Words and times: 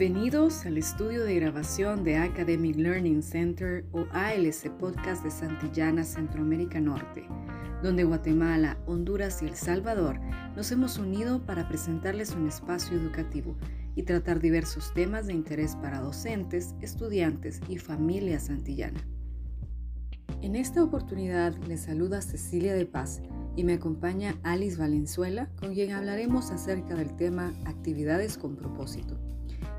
Bienvenidos 0.00 0.64
al 0.64 0.78
estudio 0.78 1.24
de 1.24 1.34
grabación 1.34 2.04
de 2.04 2.16
Academic 2.16 2.74
Learning 2.76 3.22
Center 3.22 3.84
o 3.92 4.06
ALC 4.12 4.70
Podcast 4.78 5.22
de 5.22 5.30
Santillana, 5.30 6.04
Centroamérica 6.04 6.80
Norte, 6.80 7.26
donde 7.82 8.04
Guatemala, 8.04 8.78
Honduras 8.86 9.42
y 9.42 9.44
El 9.44 9.56
Salvador 9.56 10.18
nos 10.56 10.72
hemos 10.72 10.96
unido 10.96 11.44
para 11.44 11.68
presentarles 11.68 12.34
un 12.34 12.48
espacio 12.48 12.96
educativo 12.96 13.58
y 13.94 14.04
tratar 14.04 14.40
diversos 14.40 14.94
temas 14.94 15.26
de 15.26 15.34
interés 15.34 15.76
para 15.76 16.00
docentes, 16.00 16.74
estudiantes 16.80 17.60
y 17.68 17.76
familia 17.76 18.40
santillana. 18.40 19.06
En 20.40 20.56
esta 20.56 20.82
oportunidad 20.82 21.54
les 21.68 21.82
saluda 21.82 22.22
Cecilia 22.22 22.72
de 22.72 22.86
Paz 22.86 23.20
y 23.54 23.64
me 23.64 23.74
acompaña 23.74 24.38
Alice 24.44 24.78
Valenzuela, 24.78 25.50
con 25.60 25.74
quien 25.74 25.92
hablaremos 25.92 26.52
acerca 26.52 26.94
del 26.94 27.14
tema 27.16 27.52
actividades 27.66 28.38
con 28.38 28.56
propósito, 28.56 29.18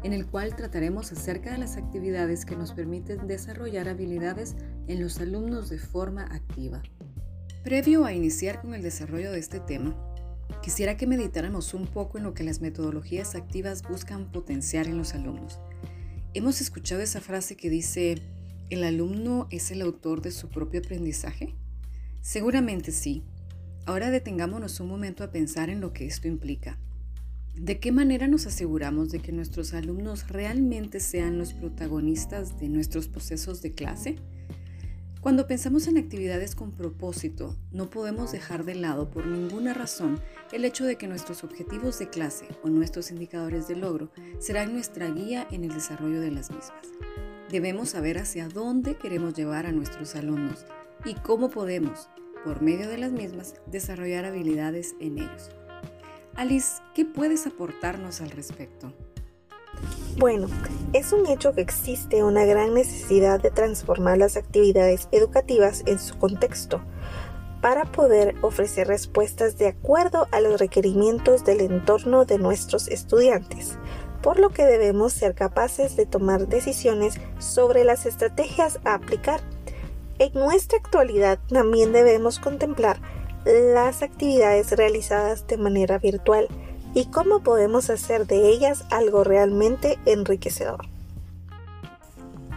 en 0.04 0.14
el 0.14 0.26
cual 0.26 0.56
trataremos 0.56 1.12
acerca 1.12 1.52
de 1.52 1.58
las 1.58 1.78
actividades 1.78 2.46
que 2.46 2.56
nos 2.56 2.74
permiten 2.74 3.28
desarrollar 3.28 3.88
habilidades 3.90 4.56
en 4.88 5.02
los 5.02 5.20
alumnos 5.20 5.70
de 5.70 5.78
forma 5.78 6.24
activa. 6.24 6.82
Previo 7.64 8.06
a 8.06 8.14
iniciar 8.14 8.62
con 8.62 8.74
el 8.74 8.82
desarrollo 8.82 9.32
de 9.32 9.40
este 9.40 9.60
tema, 9.60 9.96
quisiera 10.64 10.98
que 10.98 11.08
meditáramos 11.08 11.74
un 11.74 11.88
poco 11.88 12.18
en 12.18 12.24
lo 12.24 12.34
que 12.34 12.44
las 12.44 12.62
metodologías 12.62 13.36
activas 13.36 13.84
buscan 13.84 14.32
potenciar 14.32 14.88
en 14.88 14.98
los 14.98 15.14
alumnos. 15.14 15.60
Hemos 16.34 16.62
escuchado 16.62 17.02
esa 17.02 17.22
frase 17.22 17.56
que 17.56 17.70
dice, 17.70 18.16
¿el 18.70 18.84
alumno 18.84 19.48
es 19.52 19.72
el 19.72 19.82
autor 19.82 20.22
de 20.22 20.32
su 20.32 20.50
propio 20.50 20.80
aprendizaje? 20.80 21.56
Seguramente 22.22 22.92
sí, 22.92 23.24
Ahora 23.86 24.12
detengámonos 24.12 24.80
un 24.80 24.88
momento 24.88 25.24
a 25.24 25.32
pensar 25.32 25.70
en 25.70 25.82
lo 25.82 25.92
que 25.92 26.06
esto 26.06 26.28
implica. 26.28 26.78
¿De 27.56 27.80
qué 27.80 27.92
manera 27.92 28.28
nos 28.28 28.48
aseguramos 28.48 29.12
de 29.12 29.20
que 29.20 29.32
nuestros 29.32 29.74
alumnos 29.74 30.28
realmente 30.30 31.00
sean 31.00 31.38
los 31.38 31.54
protagonistas 31.54 32.60
de 32.60 32.70
nuestros 32.70 33.08
procesos 33.08 33.62
de 33.62 33.72
clase? 33.74 34.16
Cuando 35.22 35.46
pensamos 35.46 35.88
en 35.88 36.00
actividades 36.00 36.56
con 36.56 36.72
propósito, 36.72 37.56
no 37.72 37.92
podemos 37.92 38.32
dejar 38.32 38.66
de 38.66 38.74
lado 38.74 39.12
por 39.12 39.28
ninguna 39.28 39.76
razón 39.76 40.20
el 40.52 40.66
hecho 40.66 40.86
de 40.86 40.96
que 40.96 41.08
nuestros 41.08 41.44
objetivos 41.44 42.00
de 42.00 42.10
clase 42.10 42.48
o 42.64 42.70
nuestros 42.70 43.12
indicadores 43.12 43.68
de 43.68 43.76
logro 43.76 44.12
serán 44.40 44.74
nuestra 44.74 45.12
guía 45.12 45.48
en 45.52 45.64
el 45.64 45.74
desarrollo 45.74 46.22
de 46.22 46.32
las 46.32 46.50
mismas. 46.50 46.88
Debemos 47.52 47.90
saber 47.90 48.18
hacia 48.18 48.48
dónde 48.48 48.96
queremos 48.96 49.36
llevar 49.36 49.68
a 49.68 49.72
nuestros 49.72 50.16
alumnos 50.16 50.66
y 51.06 51.14
cómo 51.14 51.50
podemos, 51.52 52.10
por 52.44 52.64
medio 52.64 52.90
de 52.90 52.98
las 52.98 53.12
mismas, 53.12 53.56
desarrollar 53.68 54.26
habilidades 54.26 54.96
en 55.00 55.20
ellos. 55.20 55.52
Alice, 56.36 56.82
¿qué 56.96 57.06
puedes 57.06 57.46
aportarnos 57.46 58.22
al 58.22 58.32
respecto? 58.32 58.94
Bueno, 60.18 60.48
es 60.94 61.14
un 61.14 61.28
hecho 61.28 61.54
que 61.54 61.62
existe 61.62 62.24
una 62.24 62.46
gran 62.46 62.74
necesidad 62.74 63.42
de 63.42 63.52
transformar 63.52 64.18
las 64.18 64.38
actividades 64.38 65.08
educativas 65.12 65.84
en 65.86 66.00
su 66.00 66.18
contexto 66.18 66.82
para 67.62 67.86
poder 67.86 68.36
ofrecer 68.42 68.88
respuestas 68.88 69.58
de 69.58 69.68
acuerdo 69.68 70.28
a 70.32 70.42
los 70.42 70.60
requerimientos 70.60 71.46
del 71.46 71.62
entorno 71.62 72.26
de 72.26 72.38
nuestros 72.38 72.88
estudiantes, 72.88 73.78
por 74.22 74.40
lo 74.40 74.50
que 74.50 74.66
debemos 74.66 75.14
ser 75.14 75.36
capaces 75.36 75.96
de 75.96 76.06
tomar 76.06 76.48
decisiones 76.48 77.20
sobre 77.40 77.84
las 77.84 78.06
estrategias 78.06 78.80
a 78.84 78.96
aplicar 78.96 79.42
en 80.22 80.34
nuestra 80.34 80.78
actualidad 80.78 81.40
también 81.48 81.94
debemos 81.94 82.38
contemplar 82.38 83.02
las 83.46 84.02
actividades 84.02 84.72
realizadas 84.72 85.48
de 85.48 85.58
manera 85.58 85.98
virtual 85.98 86.48
y 86.94 87.06
cómo 87.06 87.42
podemos 87.42 87.90
hacer 87.90 88.28
de 88.28 88.50
ellas 88.50 88.86
algo 88.92 89.24
realmente 89.24 89.98
enriquecedor. 90.06 90.88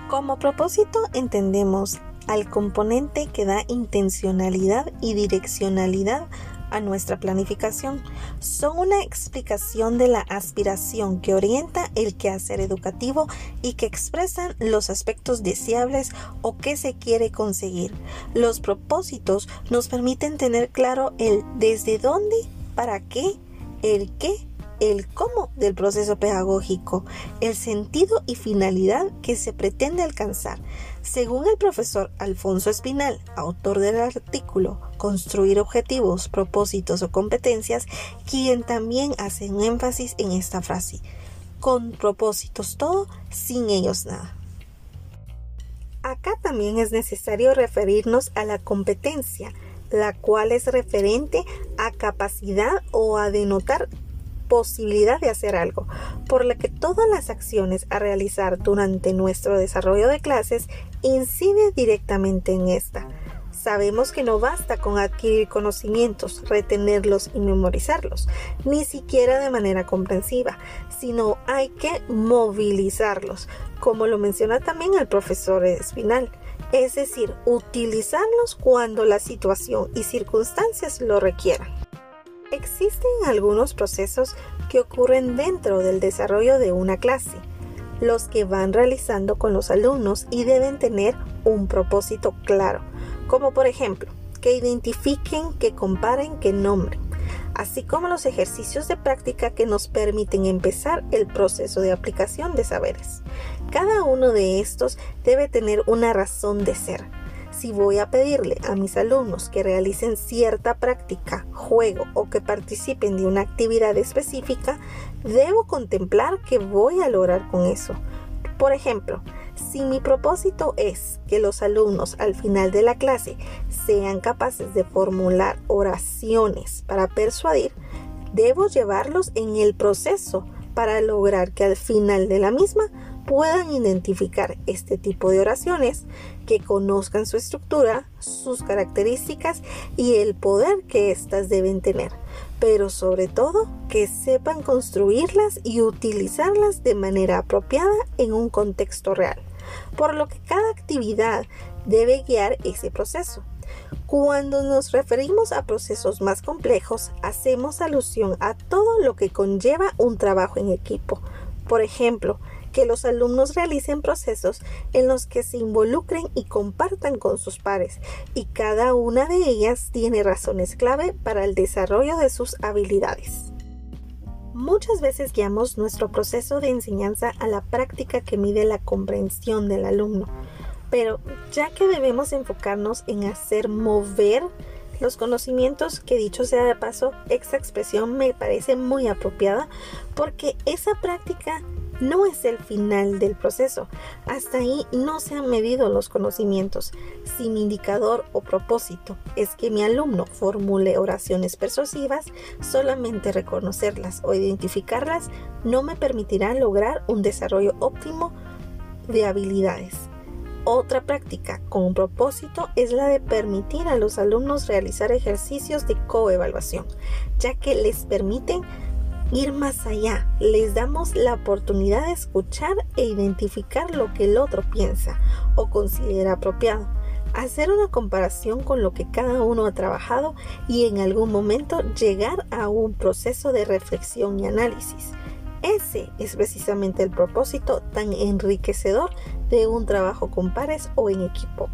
Como 0.09 0.39
propósito 0.39 0.99
entendemos 1.15 2.01
al 2.27 2.49
componente 2.49 3.27
que 3.33 3.45
da 3.45 3.65
intencionalidad 3.69 4.93
y 5.01 5.15
direccionalidad 5.15 6.27
a 6.75 6.81
nuestra 6.81 7.21
planificación 7.21 8.03
son 8.41 8.77
una 8.79 9.03
explicación 9.03 9.97
de 9.97 10.09
la 10.09 10.21
aspiración 10.21 11.21
que 11.21 11.33
orienta 11.33 11.91
el 11.95 12.17
quehacer 12.17 12.61
educativo 12.61 13.29
y 13.63 13.75
que 13.75 13.87
expresan 13.87 14.57
los 14.59 14.91
aspectos 14.91 15.45
deseables 15.45 16.11
o 16.43 16.57
que 16.57 16.77
se 16.77 16.95
quiere 16.95 17.31
conseguir. 17.31 17.95
Los 18.35 18.59
propósitos 18.59 19.49
nos 19.71 19.87
permiten 19.87 20.37
tener 20.37 20.71
claro 20.71 21.15
el 21.19 21.45
desde 21.59 21.99
dónde, 21.99 22.37
para 22.75 23.01
qué, 23.01 23.37
el 23.83 24.11
qué 24.19 24.35
el 24.81 25.07
cómo 25.09 25.51
del 25.57 25.75
proceso 25.75 26.19
pedagógico, 26.19 27.05
el 27.41 27.55
sentido 27.55 28.23
y 28.27 28.35
finalidad 28.35 29.07
que 29.23 29.37
se 29.37 29.53
pretende 29.53 30.03
alcanzar. 30.03 30.59
Según 31.03 31.47
el 31.47 31.59
profesor 31.59 32.11
Alfonso 32.19 32.71
Espinal, 32.71 33.21
autor 33.37 33.79
del 33.79 34.01
artículo 34.01 34.81
Construir 34.97 35.61
objetivos, 35.61 36.29
propósitos 36.29 37.03
o 37.03 37.11
competencias, 37.11 37.87
quien 38.29 38.63
también 38.63 39.13
hace 39.19 39.51
un 39.51 39.63
énfasis 39.63 40.15
en 40.19 40.33
esta 40.33 40.63
frase, 40.63 41.01
con 41.61 41.93
propósitos 41.93 42.77
todo, 42.77 43.07
sin 43.31 43.69
ellos 43.69 44.07
nada. 44.07 44.35
Acá 46.03 46.33
también 46.43 46.79
es 46.79 46.93
necesario 46.93 47.55
referirnos 47.55 48.31
a 48.35 48.45
la 48.45 48.59
competencia, 48.59 49.53
la 49.91 50.13
cual 50.13 50.53
es 50.53 50.67
referente 50.67 51.45
a 51.79 51.91
capacidad 51.93 52.83
o 52.91 53.17
a 53.17 53.31
denotar 53.31 53.89
posibilidad 54.49 55.21
de 55.21 55.31
hacer 55.31 55.57
algo, 55.57 55.87
por 56.29 56.45
lo 56.45 56.57
que 56.57 56.69
todas 56.69 57.09
las 57.09 57.31
acciones 57.31 57.87
a 57.91 57.99
realizar 57.99 58.59
durante 58.59 59.13
nuestro 59.13 59.59
desarrollo 59.59 60.09
de 60.09 60.21
clases 60.21 60.69
inciden 61.03 61.73
directamente 61.75 62.53
en 62.53 62.69
esta. 62.69 63.09
Sabemos 63.51 64.13
que 64.13 64.23
no 64.23 64.41
basta 64.41 64.77
con 64.77 64.99
adquirir 64.99 65.49
conocimientos, 65.49 66.43
retenerlos 66.49 67.31
y 67.33 67.41
memorizarlos, 67.41 68.29
ni 68.65 68.85
siquiera 68.85 69.39
de 69.39 69.49
manera 69.49 69.87
comprensiva, 69.87 70.59
sino 70.99 71.39
hay 71.47 71.71
que 71.71 72.03
movilizarlos, 72.09 73.49
como 73.81 74.07
lo 74.07 74.19
menciona 74.19 74.61
también 74.61 74.93
el 74.99 75.07
profesor 75.07 75.65
Espinal, 75.65 76.31
es 76.73 76.97
decir, 76.97 77.33
utilizarlos 77.47 78.55
cuando 78.55 79.05
la 79.05 79.19
situación 79.19 79.89
y 79.95 80.03
circunstancias 80.03 81.01
lo 81.01 81.21
requieran. 81.21 81.84
Existen 82.55 83.11
algunos 83.27 83.75
procesos 83.75 84.37
que 84.71 84.79
ocurren 84.79 85.35
dentro 85.35 85.81
del 85.81 85.99
desarrollo 85.99 86.61
de 86.61 86.71
una 86.71 86.99
clase, 86.99 87.37
los 88.01 88.29
que 88.29 88.45
van 88.45 88.73
realizando 88.73 89.35
con 89.35 89.53
los 89.53 89.73
alumnos 89.73 90.29
y 90.31 90.45
deben 90.45 90.79
tener 90.79 91.17
un 91.43 91.67
propósito 91.67 92.33
claro, 92.45 92.81
como 93.27 93.53
por 93.53 93.67
ejemplo, 93.67 94.09
que 94.41 94.53
identifiquen, 94.53 95.53
que 95.55 95.75
comparen, 95.75 96.39
que 96.39 96.53
nombren, 96.53 97.01
así 97.57 97.83
como 97.83 98.07
los 98.07 98.25
ejercicios 98.25 98.87
de 98.87 98.97
práctica 98.97 99.51
que 99.51 99.67
nos 99.67 99.89
permiten 99.89 100.47
empezar 100.47 101.03
el 101.11 101.27
proceso 101.27 101.81
de 101.81 101.91
aplicación 101.91 102.55
de 102.55 102.63
saberes. 102.63 103.23
Cada 103.73 104.05
uno 104.05 104.31
de 104.31 104.61
estos 104.61 104.97
debe 105.25 105.49
tener 105.49 105.83
una 105.89 106.13
razón 106.13 106.65
de 106.65 106.77
ser 106.77 107.05
si 107.65 107.73
voy 107.73 107.99
a 107.99 108.11
pedirle 108.11 108.59
a 108.69 108.75
mis 108.75 108.95
alumnos 108.99 109.49
que 109.49 109.63
realicen 109.63 110.19
cierta 110.19 110.75
práctica, 110.75 111.47
juego 111.55 112.05
o 112.13 112.29
que 112.29 112.43
participen 112.43 113.17
de 113.17 113.25
una 113.25 113.41
actividad 113.41 113.97
específica, 113.97 114.79
debo 115.23 115.67
contemplar 115.67 116.43
qué 116.47 116.59
voy 116.59 117.01
a 117.01 117.09
lograr 117.09 117.51
con 117.51 117.65
eso. 117.65 117.95
Por 118.59 118.75
ejemplo, 118.75 119.23
si 119.55 119.81
mi 119.81 119.99
propósito 119.99 120.75
es 120.77 121.21
que 121.27 121.39
los 121.39 121.63
alumnos 121.63 122.17
al 122.19 122.35
final 122.35 122.71
de 122.71 122.83
la 122.83 122.99
clase 122.99 123.39
sean 123.87 124.21
capaces 124.21 124.75
de 124.75 124.85
formular 124.85 125.59
oraciones 125.67 126.85
para 126.87 127.09
persuadir, 127.09 127.73
debo 128.35 128.67
llevarlos 128.67 129.33
en 129.35 129.57
el 129.57 129.75
proceso 129.75 130.45
para 130.75 131.01
lograr 131.01 131.53
que 131.53 131.65
al 131.65 131.77
final 131.77 132.29
de 132.29 132.41
la 132.41 132.51
misma 132.51 132.91
puedan 133.27 133.73
identificar 133.73 134.57
este 134.67 134.99
tipo 134.99 135.31
de 135.31 135.41
oraciones, 135.41 136.05
que 136.47 136.61
conozcan 136.61 137.27
su 137.27 137.37
estructura, 137.37 138.09
sus 138.19 138.63
características 138.63 139.63
y 139.97 140.17
el 140.17 140.35
poder 140.35 140.83
que 140.89 141.11
éstas 141.11 141.49
deben 141.49 141.81
tener, 141.81 142.13
pero 142.61 142.91
sobre 142.91 143.29
todo 143.29 143.69
que 143.89 144.07
sepan 144.07 144.63
construirlas 144.63 145.61
y 145.65 145.81
utilizarlas 145.81 146.83
de 146.83 146.95
manera 146.95 147.39
apropiada 147.39 147.95
en 148.19 148.33
un 148.33 148.51
contexto 148.51 149.15
real, 149.15 149.41
por 149.97 150.15
lo 150.15 150.29
que 150.29 150.39
cada 150.47 150.71
actividad 150.71 151.47
debe 151.87 152.25
guiar 152.27 152.59
ese 152.65 152.91
proceso. 152.91 153.43
Cuando 154.07 154.63
nos 154.63 154.93
referimos 154.93 155.53
a 155.53 155.65
procesos 155.65 156.21
más 156.21 156.43
complejos, 156.43 157.11
hacemos 157.23 157.81
alusión 157.81 158.37
a 158.41 158.55
todo 158.55 159.01
lo 159.01 159.17
que 159.17 159.31
conlleva 159.31 159.95
un 159.97 160.19
trabajo 160.19 160.61
en 160.61 160.71
equipo. 160.71 161.21
Por 161.67 161.81
ejemplo, 161.81 162.39
que 162.75 162.85
los 162.85 163.05
alumnos 163.05 163.55
realicen 163.55 164.03
procesos 164.03 164.61
en 164.93 165.07
los 165.07 165.27
que 165.27 165.45
se 165.45 165.57
involucren 165.57 166.25
y 166.35 166.45
compartan 166.45 167.17
con 167.19 167.39
sus 167.39 167.59
pares 167.59 168.01
y 168.35 168.47
cada 168.47 168.95
una 168.95 169.27
de 169.27 169.37
ellas 169.37 169.91
tiene 169.93 170.25
razones 170.25 170.75
clave 170.75 171.15
para 171.15 171.45
el 171.45 171.55
desarrollo 171.55 172.19
de 172.19 172.29
sus 172.29 172.57
habilidades. 172.63 173.53
Muchas 174.53 175.01
veces 175.01 175.33
guiamos 175.33 175.79
nuestro 175.79 176.11
proceso 176.11 176.61
de 176.61 176.69
enseñanza 176.69 177.33
a 177.39 177.47
la 177.47 177.63
práctica 177.63 178.21
que 178.21 178.37
mide 178.37 178.65
la 178.65 178.79
comprensión 178.79 179.69
del 179.69 179.85
alumno, 179.85 180.27
pero 180.91 181.21
ya 181.53 181.71
que 181.71 181.87
debemos 181.87 182.33
enfocarnos 182.33 183.05
en 183.07 183.25
hacer 183.25 183.69
mover 183.69 184.43
los 185.01 185.17
conocimientos, 185.17 186.01
que 186.01 186.17
dicho 186.17 186.45
sea 186.45 186.65
de 186.65 186.75
paso, 186.75 187.13
esa 187.29 187.57
expresión 187.57 188.17
me 188.17 188.33
parece 188.35 188.75
muy 188.77 189.07
apropiada 189.07 189.69
porque 190.15 190.57
esa 190.67 190.93
práctica 191.01 191.63
no 192.01 192.27
es 192.27 192.45
el 192.45 192.59
final 192.59 193.19
del 193.19 193.35
proceso. 193.35 193.89
Hasta 194.27 194.59
ahí 194.59 194.87
no 194.93 195.21
se 195.21 195.35
han 195.35 195.49
medido 195.49 195.89
los 195.89 196.09
conocimientos. 196.09 196.93
Sin 197.37 197.57
indicador 197.57 198.25
o 198.33 198.41
propósito 198.41 199.17
es 199.37 199.57
que 199.57 199.71
mi 199.71 199.83
alumno 199.83 200.27
formule 200.27 200.99
oraciones 200.99 201.57
persuasivas, 201.57 202.27
solamente 202.61 203.33
reconocerlas 203.33 204.21
o 204.25 204.35
identificarlas 204.35 205.31
no 205.65 205.83
me 205.83 205.97
permitirá 205.97 206.55
lograr 206.55 207.05
un 207.07 207.23
desarrollo 207.23 207.75
óptimo 207.81 208.33
de 209.09 209.27
habilidades. 209.27 209.95
Otra 210.67 211.03
práctica 211.03 211.61
con 211.69 211.83
un 211.83 211.93
propósito 211.93 212.71
es 212.75 212.91
la 212.91 213.07
de 213.09 213.21
permitir 213.21 213.87
a 213.87 213.97
los 213.97 214.19
alumnos 214.19 214.67
realizar 214.67 215.13
ejercicios 215.13 215.87
de 215.87 215.95
coevaluación, 216.07 216.87
ya 217.39 217.55
que 217.55 217.75
les 217.75 218.07
permiten 218.07 218.63
ir 219.35 219.53
más 219.53 219.87
allá. 219.87 220.27
Les 220.39 220.75
damos 220.75 221.15
la 221.15 221.35
oportunidad 221.35 222.07
de 222.07 222.13
escuchar 222.13 222.77
e 222.97 223.05
identificar 223.05 223.95
lo 223.95 224.13
que 224.15 224.25
el 224.25 224.39
otro 224.39 224.63
piensa 224.71 225.21
o 225.57 225.69
considera 225.69 226.35
apropiado. 226.35 226.87
Hacer 227.35 227.71
una 227.71 227.89
comparación 227.89 228.63
con 228.63 228.83
lo 228.83 228.95
que 228.95 229.11
cada 229.11 229.43
uno 229.43 229.67
ha 229.67 229.73
trabajado 229.73 230.35
y 230.69 230.87
en 230.87 231.01
algún 231.01 231.33
momento 231.33 231.83
llegar 231.95 232.47
a 232.53 232.69
un 232.69 232.95
proceso 232.95 233.53
de 233.53 233.65
reflexión 233.65 234.39
y 234.39 234.47
análisis. 234.47 235.11
Ese 235.63 236.11
es 236.19 236.37
precisamente 236.37 237.03
el 237.03 237.11
propósito 237.11 237.83
tan 237.93 238.13
enriquecedor 238.13 239.11
de 239.51 239.67
un 239.67 239.85
trabajo 239.85 240.31
con 240.31 240.55
pares 240.55 240.91
o 240.95 241.11
en 241.11 241.23
equipo. 241.23 241.71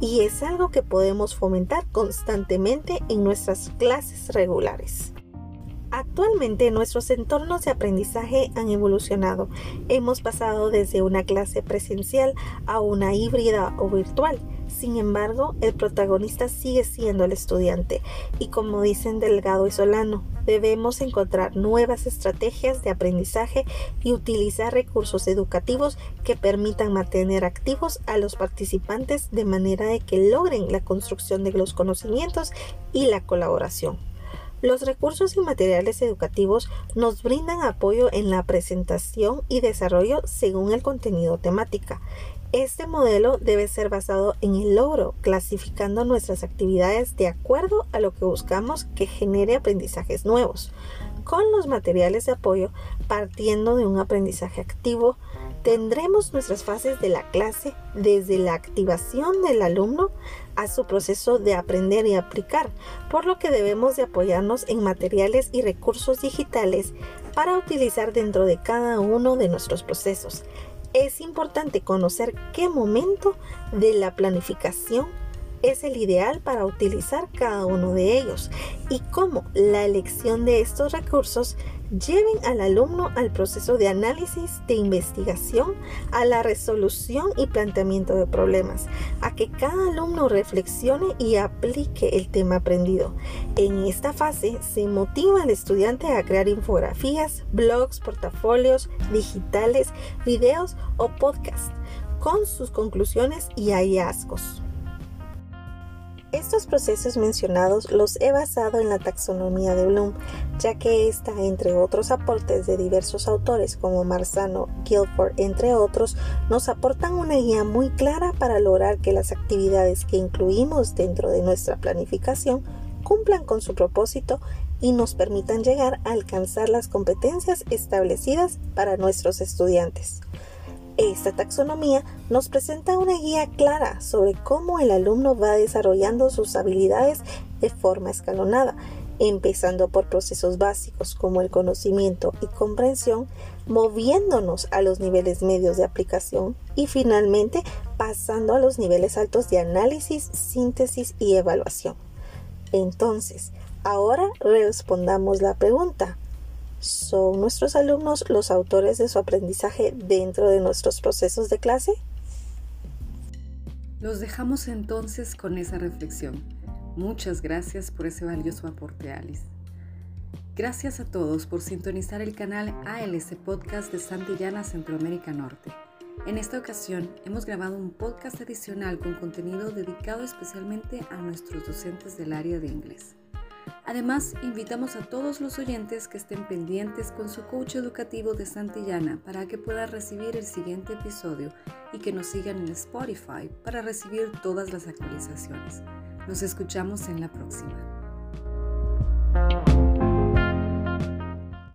Y 0.00 0.20
es 0.20 0.42
algo 0.42 0.70
que 0.70 0.82
podemos 0.82 1.34
fomentar 1.34 1.86
constantemente 1.90 2.98
en 3.08 3.24
nuestras 3.24 3.70
clases 3.78 4.28
regulares. 4.34 5.14
Actualmente 5.90 6.70
nuestros 6.70 7.08
entornos 7.08 7.64
de 7.64 7.70
aprendizaje 7.70 8.50
han 8.54 8.68
evolucionado. 8.68 9.48
Hemos 9.88 10.20
pasado 10.20 10.70
desde 10.70 11.00
una 11.00 11.24
clase 11.24 11.62
presencial 11.62 12.34
a 12.66 12.80
una 12.80 13.14
híbrida 13.14 13.74
o 13.78 13.88
virtual. 13.88 14.38
Sin 14.66 14.98
embargo, 14.98 15.54
el 15.62 15.72
protagonista 15.72 16.48
sigue 16.48 16.84
siendo 16.84 17.24
el 17.24 17.32
estudiante 17.32 18.02
y 18.38 18.48
como 18.48 18.82
dicen 18.82 19.18
Delgado 19.18 19.66
y 19.66 19.70
Solano, 19.70 20.24
debemos 20.44 21.00
encontrar 21.00 21.56
nuevas 21.56 22.06
estrategias 22.06 22.82
de 22.82 22.90
aprendizaje 22.90 23.64
y 24.02 24.12
utilizar 24.12 24.74
recursos 24.74 25.26
educativos 25.26 25.96
que 26.22 26.36
permitan 26.36 26.92
mantener 26.92 27.46
activos 27.46 28.00
a 28.06 28.18
los 28.18 28.36
participantes 28.36 29.30
de 29.30 29.46
manera 29.46 29.86
de 29.86 30.00
que 30.00 30.30
logren 30.30 30.70
la 30.70 30.84
construcción 30.84 31.44
de 31.44 31.52
los 31.52 31.72
conocimientos 31.72 32.52
y 32.92 33.06
la 33.06 33.24
colaboración. 33.24 34.07
Los 34.60 34.82
recursos 34.82 35.36
y 35.36 35.40
materiales 35.40 36.02
educativos 36.02 36.68
nos 36.96 37.22
brindan 37.22 37.62
apoyo 37.62 38.08
en 38.12 38.28
la 38.28 38.42
presentación 38.42 39.42
y 39.48 39.60
desarrollo 39.60 40.20
según 40.24 40.72
el 40.72 40.82
contenido 40.82 41.38
temática. 41.38 42.00
Este 42.50 42.86
modelo 42.86 43.36
debe 43.38 43.68
ser 43.68 43.88
basado 43.88 44.34
en 44.40 44.56
el 44.56 44.74
logro, 44.74 45.14
clasificando 45.20 46.04
nuestras 46.04 46.42
actividades 46.42 47.16
de 47.16 47.28
acuerdo 47.28 47.86
a 47.92 48.00
lo 48.00 48.12
que 48.12 48.24
buscamos 48.24 48.84
que 48.96 49.06
genere 49.06 49.54
aprendizajes 49.54 50.24
nuevos. 50.24 50.72
Con 51.24 51.52
los 51.52 51.66
materiales 51.66 52.24
de 52.26 52.32
apoyo, 52.32 52.70
partiendo 53.06 53.76
de 53.76 53.86
un 53.86 53.98
aprendizaje 53.98 54.62
activo, 54.62 55.18
tendremos 55.68 56.32
nuestras 56.32 56.64
fases 56.64 56.98
de 56.98 57.10
la 57.10 57.30
clase 57.30 57.74
desde 57.92 58.38
la 58.38 58.54
activación 58.54 59.42
del 59.42 59.60
alumno 59.60 60.10
a 60.56 60.66
su 60.66 60.86
proceso 60.86 61.38
de 61.38 61.54
aprender 61.54 62.06
y 62.06 62.14
aplicar, 62.14 62.70
por 63.10 63.26
lo 63.26 63.38
que 63.38 63.50
debemos 63.50 63.94
de 63.94 64.04
apoyarnos 64.04 64.64
en 64.68 64.82
materiales 64.82 65.50
y 65.52 65.60
recursos 65.60 66.22
digitales 66.22 66.94
para 67.34 67.58
utilizar 67.58 68.14
dentro 68.14 68.46
de 68.46 68.56
cada 68.56 68.98
uno 68.98 69.36
de 69.36 69.50
nuestros 69.50 69.82
procesos. 69.82 70.42
Es 70.94 71.20
importante 71.20 71.82
conocer 71.82 72.34
qué 72.54 72.70
momento 72.70 73.34
de 73.70 73.92
la 73.92 74.16
planificación 74.16 75.06
es 75.62 75.84
el 75.84 75.96
ideal 75.96 76.40
para 76.40 76.64
utilizar 76.64 77.28
cada 77.32 77.66
uno 77.66 77.94
de 77.94 78.18
ellos 78.18 78.50
y 78.90 79.00
cómo 79.10 79.44
la 79.54 79.84
elección 79.84 80.44
de 80.44 80.60
estos 80.60 80.92
recursos 80.92 81.56
lleven 81.90 82.44
al 82.44 82.60
alumno 82.60 83.10
al 83.16 83.32
proceso 83.32 83.78
de 83.78 83.88
análisis, 83.88 84.60
de 84.66 84.74
investigación, 84.74 85.74
a 86.12 86.24
la 86.24 86.42
resolución 86.42 87.28
y 87.36 87.46
planteamiento 87.46 88.14
de 88.14 88.26
problemas, 88.26 88.86
a 89.20 89.34
que 89.34 89.50
cada 89.50 89.90
alumno 89.90 90.28
reflexione 90.28 91.06
y 91.18 91.36
aplique 91.36 92.10
el 92.10 92.28
tema 92.28 92.56
aprendido. 92.56 93.14
En 93.56 93.86
esta 93.86 94.12
fase 94.12 94.58
se 94.60 94.86
motiva 94.86 95.42
al 95.42 95.50
estudiante 95.50 96.08
a 96.08 96.22
crear 96.24 96.48
infografías, 96.48 97.44
blogs, 97.52 98.00
portafolios 98.00 98.90
digitales, 99.12 99.88
videos 100.26 100.76
o 100.96 101.08
podcasts 101.08 101.72
con 102.20 102.46
sus 102.46 102.70
conclusiones 102.70 103.48
y 103.56 103.70
hallazgos. 103.70 104.62
Estos 106.30 106.66
procesos 106.66 107.16
mencionados 107.16 107.90
los 107.90 108.20
he 108.20 108.32
basado 108.32 108.80
en 108.80 108.90
la 108.90 108.98
taxonomía 108.98 109.74
de 109.74 109.86
Bloom, 109.86 110.12
ya 110.58 110.74
que 110.74 111.08
esta, 111.08 111.32
entre 111.42 111.72
otros 111.72 112.10
aportes 112.10 112.66
de 112.66 112.76
diversos 112.76 113.28
autores 113.28 113.78
como 113.78 114.04
Marzano, 114.04 114.68
Guilford, 114.84 115.32
entre 115.38 115.74
otros, 115.74 116.18
nos 116.50 116.68
aportan 116.68 117.14
una 117.14 117.36
guía 117.36 117.64
muy 117.64 117.88
clara 117.88 118.34
para 118.38 118.60
lograr 118.60 118.98
que 118.98 119.14
las 119.14 119.32
actividades 119.32 120.04
que 120.04 120.18
incluimos 120.18 120.94
dentro 120.94 121.30
de 121.30 121.40
nuestra 121.40 121.78
planificación 121.78 122.62
cumplan 123.04 123.44
con 123.44 123.62
su 123.62 123.74
propósito 123.74 124.38
y 124.82 124.92
nos 124.92 125.14
permitan 125.14 125.64
llegar 125.64 125.98
a 126.04 126.12
alcanzar 126.12 126.68
las 126.68 126.88
competencias 126.88 127.64
establecidas 127.70 128.58
para 128.74 128.98
nuestros 128.98 129.40
estudiantes. 129.40 130.20
Esta 130.98 131.30
taxonomía 131.30 132.04
nos 132.28 132.48
presenta 132.48 132.98
una 132.98 133.16
guía 133.16 133.46
clara 133.56 134.00
sobre 134.00 134.34
cómo 134.34 134.80
el 134.80 134.90
alumno 134.90 135.36
va 135.36 135.52
desarrollando 135.52 136.28
sus 136.28 136.56
habilidades 136.56 137.20
de 137.60 137.70
forma 137.70 138.10
escalonada, 138.10 138.76
empezando 139.20 139.86
por 139.86 140.08
procesos 140.08 140.58
básicos 140.58 141.14
como 141.14 141.40
el 141.40 141.50
conocimiento 141.50 142.34
y 142.40 142.46
comprensión, 142.46 143.28
moviéndonos 143.68 144.66
a 144.72 144.82
los 144.82 144.98
niveles 144.98 145.40
medios 145.40 145.76
de 145.76 145.84
aplicación 145.84 146.56
y 146.74 146.88
finalmente 146.88 147.62
pasando 147.96 148.56
a 148.56 148.58
los 148.58 148.80
niveles 148.80 149.16
altos 149.18 149.48
de 149.50 149.60
análisis, 149.60 150.24
síntesis 150.32 151.14
y 151.20 151.36
evaluación. 151.36 151.94
Entonces, 152.72 153.52
ahora 153.84 154.28
respondamos 154.40 155.42
la 155.42 155.54
pregunta. 155.54 156.18
¿Son 156.80 157.40
nuestros 157.40 157.74
alumnos 157.74 158.24
los 158.28 158.50
autores 158.50 158.98
de 158.98 159.08
su 159.08 159.18
aprendizaje 159.18 159.92
dentro 159.96 160.48
de 160.48 160.60
nuestros 160.60 161.00
procesos 161.00 161.48
de 161.48 161.58
clase? 161.58 161.92
Los 164.00 164.20
dejamos 164.20 164.68
entonces 164.68 165.34
con 165.34 165.58
esa 165.58 165.78
reflexión. 165.78 166.44
Muchas 166.96 167.42
gracias 167.42 167.90
por 167.90 168.06
ese 168.06 168.24
valioso 168.24 168.68
aporte, 168.68 169.12
Alice. 169.12 169.42
Gracias 170.54 171.00
a 171.00 171.04
todos 171.04 171.46
por 171.46 171.60
sintonizar 171.60 172.20
el 172.20 172.34
canal 172.34 172.74
ALS 172.86 173.34
Podcast 173.44 173.92
de 173.92 173.98
Santillana 173.98 174.62
Centroamérica 174.64 175.32
Norte. 175.32 175.72
En 176.26 176.38
esta 176.38 176.58
ocasión 176.58 177.08
hemos 177.24 177.46
grabado 177.46 177.76
un 177.76 177.90
podcast 177.90 178.40
adicional 178.40 178.98
con 178.98 179.14
contenido 179.14 179.70
dedicado 179.70 180.24
especialmente 180.24 181.00
a 181.10 181.16
nuestros 181.16 181.66
docentes 181.66 182.16
del 182.16 182.32
área 182.32 182.58
de 182.58 182.66
inglés. 182.66 183.14
Además, 183.88 184.34
invitamos 184.42 184.96
a 184.96 185.00
todos 185.00 185.40
los 185.40 185.58
oyentes 185.58 186.08
que 186.08 186.18
estén 186.18 186.46
pendientes 186.46 187.10
con 187.10 187.30
su 187.30 187.46
coach 187.46 187.76
educativo 187.76 188.34
de 188.34 188.44
Santillana 188.44 189.18
para 189.24 189.46
que 189.46 189.56
puedan 189.56 189.90
recibir 189.90 190.36
el 190.36 190.44
siguiente 190.44 190.92
episodio 190.92 191.54
y 191.94 191.98
que 191.98 192.12
nos 192.12 192.26
sigan 192.26 192.58
en 192.58 192.68
Spotify 192.68 193.48
para 193.64 193.80
recibir 193.80 194.30
todas 194.42 194.74
las 194.74 194.86
actualizaciones. 194.86 195.80
Nos 196.28 196.42
escuchamos 196.42 197.08
en 197.08 197.22
la 197.22 197.32
próxima. 197.32 197.97